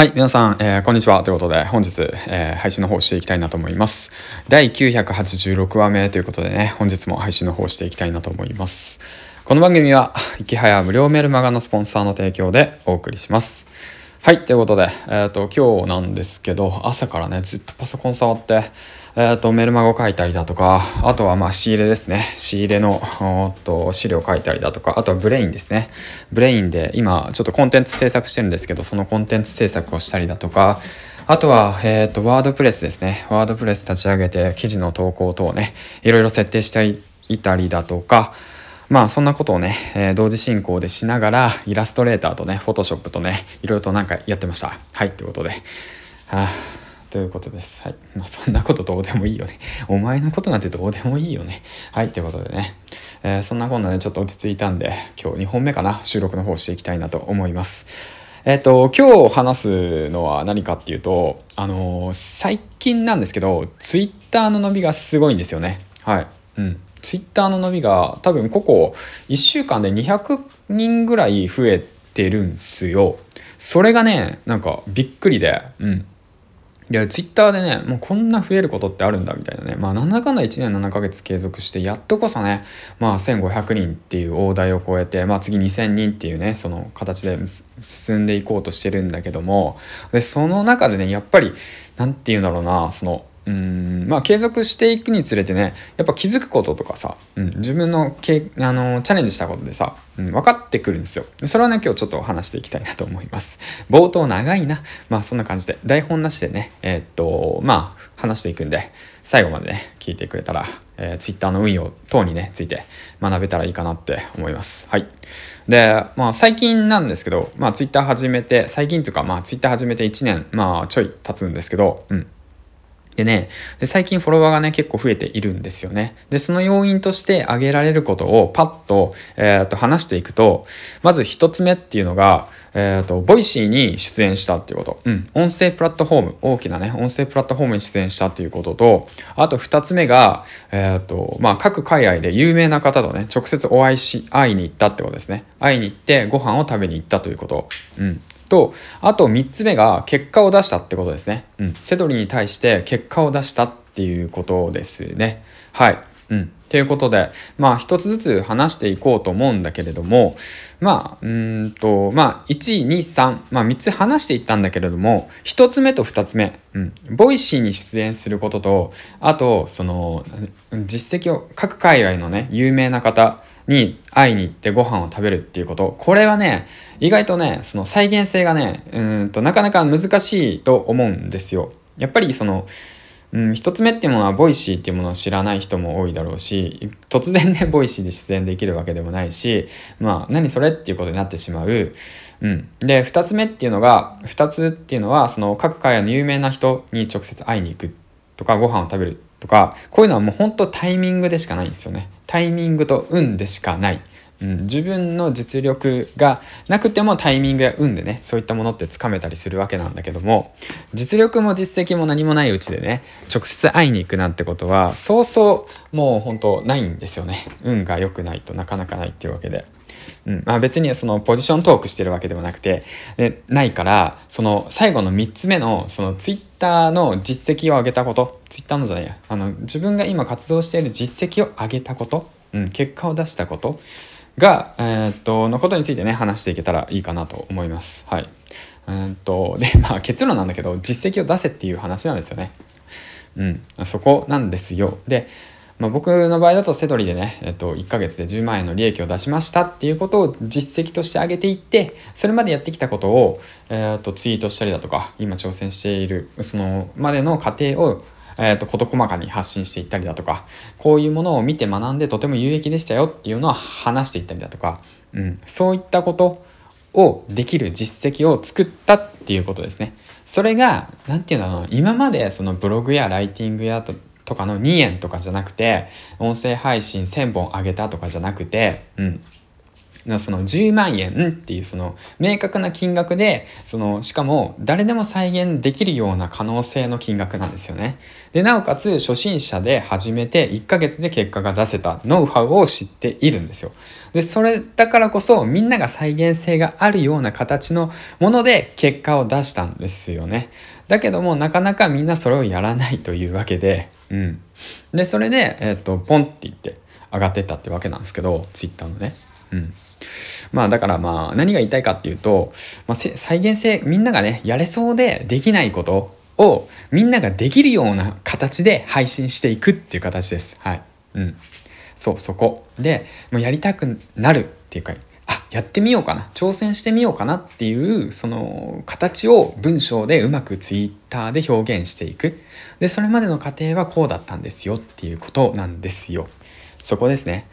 [0.00, 1.22] はい、皆さん、えー、こんにちは。
[1.24, 4.10] ということで、本日、えー、配信の方していきたいなと思います。
[4.48, 8.98] 第986話目ということでね、本日も配信の方していきたいなと思います。
[9.44, 13.66] この番組は、いきはや無料メルマガのスポンサーの提供でお送りします。
[14.22, 18.64] はい、ということで、えっ、ー、と、今日なんですけど、朝からね、ずっとパソコン触って、
[19.16, 22.20] えっ、ー、と、メルマガを書いたりだとか、あとはまあ仕入れですね。
[22.36, 25.88] 仕入れの、おっと、資料書いたりだとか、あとはブレインですね。
[26.32, 30.78] ブレインで今、ちょっとコンテンツ制作してるんですけど、そのコンテンツ制作をしたりだとか、
[31.26, 33.26] あとは、えっ、ー、と、ワードプレスですね。
[33.30, 36.94] ワードプレス立ち上げて、記事の投稿等ね、いろいろ設定して
[37.30, 38.34] いたりだとか、
[38.90, 44.72] まあそんなことをね、えー、同時進行でしながら、イラストレーターとね、フォトショップとね、いろいろとなんかやってました。
[44.92, 45.50] はい、ということで。
[45.50, 45.56] は
[46.42, 46.48] あ
[47.10, 47.82] ということです。
[47.82, 47.94] はい。
[48.16, 49.58] まあ、そんなことどうでもいいよね。
[49.88, 51.62] お前のことなんてどうでもいいよね。
[51.90, 52.10] はい。
[52.10, 52.76] ということでね。
[53.24, 57.86] えー、そんなこんなでちょっと落ち着いたんで、今日2本目かな、収録の方していきたいなと思います。
[58.44, 65.80] えっ、ー、と、今日話すのは何かっていうと、あのー、最近なんですけど、ツイッターの伸びがすごいんですよね。
[66.04, 66.26] はい。
[66.58, 66.80] うん。
[67.02, 68.94] ツイッターの伸びが多分ここ
[69.28, 71.82] 1週間で200人ぐらい増え
[72.14, 73.16] てるんすよ。
[73.58, 76.06] それがね、なんかびっくりで、うん。
[76.92, 79.76] いや、ツイッターでね、もうこんな増えることってあるんだみたいなね。
[79.78, 82.64] まあ、なんだかんだ1年7ヶ月継続して、やっとこそね、
[82.98, 87.38] まあ、1500人っていう大台を超えて、まあ、次2000人っていうね、その形で
[87.80, 89.76] 進んでいこうとしてるんだけども、
[90.10, 91.52] で、その中でね、やっぱり、
[91.96, 94.08] なんて言うんだろうな、その、うん。
[94.08, 101.24] まあ継続していくにつれてねやっぱ気づくこととかさ、うん、自分のけあのチャレンジしたことでさ、うん、分かってくるんですよ。
[101.46, 103.58] それはね今日ちょっと話していきたいなと思います。
[103.90, 104.82] 冒頭長いな。
[105.08, 105.78] まあそんな感じで。
[105.84, 108.80] 台本なしでねえー、っとまあ話していくんで
[109.22, 110.64] 最後までね聞いてくれたら、
[110.96, 112.82] えー、Twitter の運用等にねついて
[113.20, 114.88] 学べたらいいかなって思います。
[114.90, 115.06] はい。
[115.68, 122.26] でまあ最近なんですけどまあ Twitter 始めて最近というかまあ Twitter 始めて1年まあちょい経つんですけどうん。
[123.20, 126.14] でね、で最近フォロワーがね、結構増えているんですよね。
[126.30, 130.64] で、その要因として挙げられることをパッと、えっ、ー、と、話していくと、
[131.02, 135.00] まず一つ目っていうのが、えっ、ー、と、 Voicy に出演したっていうこと。
[135.04, 135.28] うん。
[135.34, 139.06] 音声プラットフォーム、大きなね、音声プラットフォームに出演したっていうことと、
[139.36, 145.44] あと二つ目が、えっ、ー、と、まあ、各海外で有名な方とね、直接お会いし、会いに行ったってことですね。
[145.58, 147.68] 会いに行ってご飯を食べに行ったということ。
[147.98, 148.20] うん。
[148.50, 151.46] と、あと3つ目が結果を出したってことですね。
[151.58, 151.74] うん。
[151.74, 155.42] セドリに対して結果を出したっていうことですね。
[155.72, 155.98] はい。
[156.28, 156.52] うん。
[156.68, 160.36] ということで、まあ一つずつ話していこうと思うんだけれども、
[160.80, 170.24] まあ、うんと、まあ、1、2、3、まあ3つ話していったんだけれども、1つ目と2つ目、うん、 Voicy に出演することと、あと、その、
[170.86, 176.66] 実績を、各海外のね、有名な方、に会いに行ってご飯を食べるっていうこと、これはね、
[176.98, 181.70] 意外とね、その再現性がね、うんとなかなか難しいと思うんですよ。
[181.98, 182.66] やっぱりその、
[183.32, 189.68] うん、一つ目っていうものは Voicyっていうものを知らない人も多いだろうし、突然ね、 Voicyで出演できるわけでもないし、
[190.00, 191.92] まあ、何それっていうことになってしまう。
[192.40, 192.68] うん。
[192.80, 197.94] で、二つ目っていうのが、二つっていうのは、その各海外の有名な人に直接会いに行く
[198.36, 202.08] とか、ご飯を食べるとか、こういうのはもう本当タイミングでしかないんですよね。
[202.26, 204.00] タイミングと運でしかない。
[204.42, 210.54] うん、自分の実力がなくてもタイミングや運でね、そういったものってつかめたりするわけなんだけども、
[210.94, 213.02] 実力も実績も何もないうちでね、
[213.32, 217.44] 直接会いに行くなんてことは、そうそうもう本当ないんですよね。
[217.64, 219.64] 運が良くないとなかなかないっていうわけで。
[220.26, 222.82] うん、まあ別にそのポジショントークしてるわけでもなくて、
[223.16, 233.78] でないから、その最後の3つ目のそのツイッターの実績を上げたこと、ツイッターのじゃないや、あの自分が今活動している実績を上げたこと、うん、結果を出したこと
[234.38, 238.06] が、えー、っと、のことについてね、話していけたらいいかなと思います。
[238.08, 238.26] はい。
[238.88, 242.50] うんと、で、 まあ結論なんだけど、実績を出せっていう話なんですよね。
[243.36, 244.98] うん、そこなんですよ。
[245.06, 245.28] で、
[245.80, 258.04] まあ、僕の場合だとセドリでね、えっと、1ヶ月で10万円の利益を出しましたっていうことを実績として上げていって、それまでやってきたことを、えっと、ツイートしたりだとか、今挑戦している、その、までの過程を、
[258.36, 260.44] えっと、事細かに発信していったりだとか、
[260.76, 264.78] こういうものを見て学んでとても有益でしたよっていうのを話していったりだとか、
[265.14, 266.44] うん、そういったこと
[266.92, 269.94] をできる実績を作ったっていうことですね。
[270.26, 273.94] それが、なんていうの今までそのブログやライティングやと
[274.30, 275.86] とかの2円とかじゃなくて、
[276.20, 279.20] 音声配信1000本上げたとかじゃなくて、うん。
[280.18, 287.98] その10万円っていうその明確な金額でそのしかも誰でも再現できるような可能性の金額なんですよね。
[288.32, 293.72] でなおかつ初心者で始めて1ヶ月で結果が出せたノウハウを知っているんですよ。
[294.14, 300.48] でそれだからこそみんなが再現性があるような形のもので結果を出したんですよね。
[300.90, 304.42] だけどもなかなかみんなそれをやらないというわけで、うん、
[304.92, 306.74] でそれで、えー、っとポンって言って
[307.12, 309.14] 上がってったってわけなんですけどツイッターのね。
[309.52, 309.72] うん
[310.52, 312.52] まあだからまあ何が言いたいかっていうと、
[312.88, 320.56] まあ、再現性みんながねやれそうでできないことをみんなができるような形で配信していくっていう形です。
[320.60, 320.82] はい。
[321.14, 321.36] うん。
[321.94, 322.66] そう、そこ。
[322.76, 324.94] で、もうやりたくなるっていうか、
[325.50, 326.30] やってみようかな。
[326.34, 332.38] 挑戦してみようかなっていう、その形を文章でうまくツイッターで表現していく。
[332.78, 336.28] で、それまでの過程はこうだったんですよっていうことなんですよ。
[336.84, 337.48] そこですね。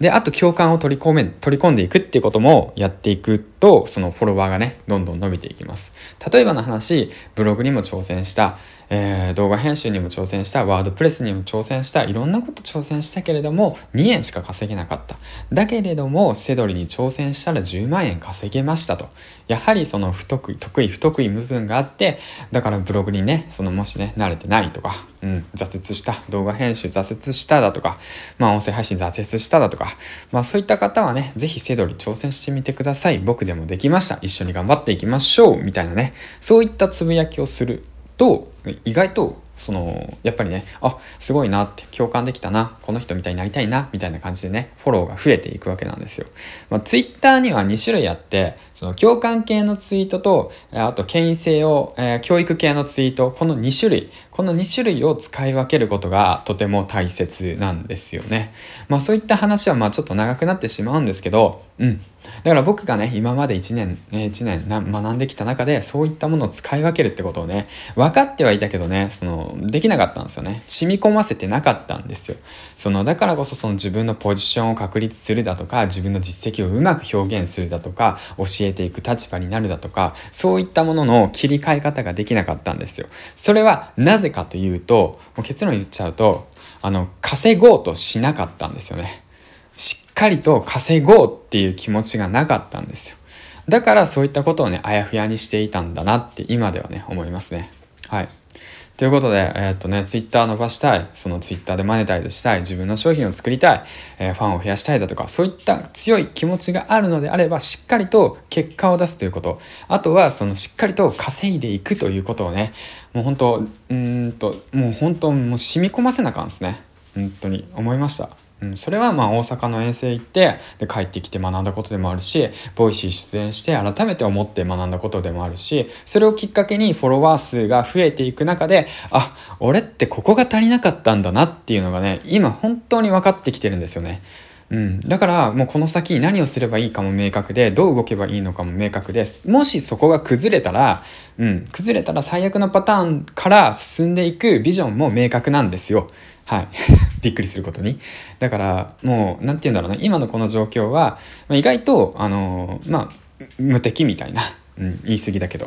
[0.00, 5.92] で、あと共感を取り込め、取り込んでいくっていうこともやっていくと、そのフォロワーがね、どんどん伸びていきます。
[6.32, 8.56] 例えばの話、ブログにも挑戦した、
[8.88, 15.16] えー、動画編集にも挑戦した、ワードプレスにも挑戦した、いろんなこと挑戦したけれども、2円しか稼げなかった。
[15.52, 19.06] だけれども、セドリに挑戦したら10万円稼げましたと。
[19.48, 22.18] やはりその不得意、得意、不得意部分があって、
[22.52, 27.98] だからブログにね、そのもしね、慣れてないとか、うん、挫折した、動画編集挫折しただとか、
[28.38, 29.88] まあ音声配信挫折しただとか、
[30.32, 33.18] まあそういった方はね、ぜひセドリ挑戦してみてください。
[33.18, 34.18] 僕でもできました。
[34.22, 35.62] 一緒に頑張っていきましょう。
[35.62, 37.82] みたいなね、そういったつぶやきをする
[38.16, 38.50] と
[38.84, 46.26] 意外とそのやっぱりねあすごいなって共感できたなこの人みたいになりたいなみたいな感じでねフォローが増えていくわけなんですよ。
[46.70, 58.54] まあ、Twitter には2種類あってその共感系のツイートとあと権威性を、えー、教育系のツイートこの2種類この2種類を使い分けることがとても大切なんですよね。
[58.88, 62.00] まあそういった話はまあちょっと長くなってしまうんですけどうん
[62.42, 67.66] だから僕がね、今まで1年、1年学んできた中で、そういったものを使い分けるってことをね、
[67.96, 70.62] 分かってはいたけどね、その、できなかったんですよね。
[70.66, 72.36] 染み込ませてなかったんですよ。
[72.76, 83.06] その、だからこそその自分のポジションを確立するだとか、自分の実績をうまく表現するだとか、教えていく立場になるだとか、そういったものの切り替え方ができなかったんですよ。
[83.36, 86.48] それはなぜかというと、もう結論言っちゃうと、
[86.82, 89.22] あの、稼ごうとしなかったんですよね。
[89.76, 93.16] しっかりと稼ごうっていう気持ちがなかったんですよ。
[93.68, 97.70] だからそういったことをね、あやふやにしていたんだなって今ではね、思いますね。
[98.08, 98.28] はい。
[99.00, 103.82] ということで、えー、っとね、ツイッター伸ばしたい、そのツイッターでマネタイズしたい、自分の商品を作りたい、
[104.18, 109.58] えー、ファンを増やしたいだとか、そういった強い気持ちがあるのであれば、しっかりと結果を出すということ、
[109.88, 112.74] あとはそのしっかりと稼いでいくということをね、
[113.14, 116.78] もう本当、うんと、もう本当、もう染み込ませなあかんですね。
[117.14, 118.39] 本当に思いました。
[118.62, 134.22] うん、それはまあ大阪の遠征行ってで帰ってきて学んだことでもあるし Voicy 出演して改めて思って学んだことでもあるしそれをきっかけにフォロワー数が増えていく中であ俺ってここが足りなかったんだなっていうのがね今本当に分かってきてるんですよね。
[134.70, 141.02] うん、だからもうこの先何をすればいいかも明確でどう動けばいいのかも明確ですもしそこが崩れたら、
[141.38, 146.06] うん、崩れたら最悪のパターンから進んでいくビジョンも明確なんですよ。
[146.50, 146.68] はい。
[147.22, 147.96] びっくりすることに。
[148.40, 149.98] だから、もう、なんて言うんだろうね。
[150.02, 151.16] 今のこの状況は、
[151.48, 154.42] 意外と、あのー、まあ、無敵みたいな。
[154.78, 155.66] うん、言い過ぎだけど。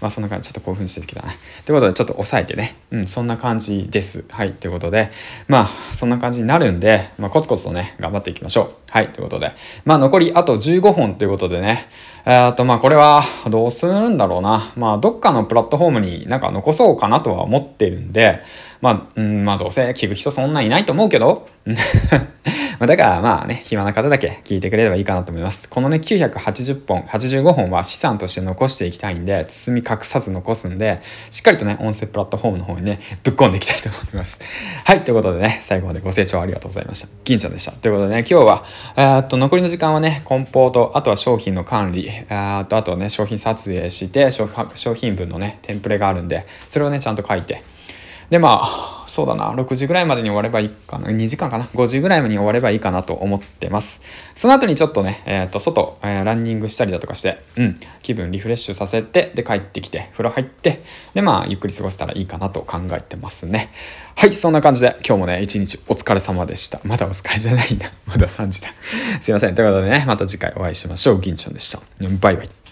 [0.00, 1.28] まあ、そんな感じ、ちょっと興奮してきたな。
[1.64, 2.74] ということで、ちょっと抑えてね。
[2.90, 4.24] うん、そんな感じです。
[4.30, 4.52] はい。
[4.52, 5.10] ということで、
[5.46, 8.74] まあ、そんな感じになるんで、まあ、コツコツとね、頑張っていきましょう。
[8.90, 9.08] はい。
[9.08, 9.52] ということで、
[9.84, 11.88] まあ、残りあと15本ということでね。
[12.24, 14.72] えっと、まあ、これは、どうするんだろうな。
[14.76, 18.40] まあ、どっかのプラットフォームになんか残そうかなとは思ってるんで、
[18.80, 21.46] まあ、うん、まあどうせ聞く人そんないないと思うけど、
[22.78, 25.68] だからまあね、暇な方だけ聞いてくれればいいかなと思います。
[25.68, 34.38] このね、980本、85本は資産として残していきたいんで、包み隠さず残すんで、しっかりとね、音声プラットフォームの方にね、ぶっ込んでいきたいと思います。
[34.84, 37.08] はい、ということでね、最後までご清聴ありがとうございました。
[37.24, 37.72] 銀ちゃんでした。
[37.72, 38.62] ということでね、今日は、
[38.96, 44.46] えー、っと、残りの時間はね、梱包と、あとは商品の管理、あと、あとはね、商品撮影して、商
[44.94, 47.62] 品分のね、テンプレがあるんで、それをね、ちゃんと書いて、
[48.30, 49.50] でまあそうだな。
[49.52, 51.08] 6時ぐらいまでに終わればいいかな。
[51.08, 51.64] 2時間かな。
[51.64, 54.02] 5時ぐらいまでに終わればいいかなと思ってます。
[54.34, 57.74] その後にちょっとね、えっ、ー、と外、えー、ランニングしたりだとかしてうん。
[58.02, 60.82] 気分リフレッシュさせてで帰ってきて風呂入って
[61.14, 63.70] でまあゆっくり過ごせたらいいかなと考えてますね。
[64.16, 66.80] はいそんな感じで今日もね一日お疲れ様でした。
[66.84, 68.68] まだお疲れじゃないんだ まだ3時だ。
[69.22, 69.54] すいません。
[69.54, 71.20] ということでねまた次回お会いしましょう。
[71.20, 71.80] 銀ちゃんでした。
[72.20, 72.65] バイバイ。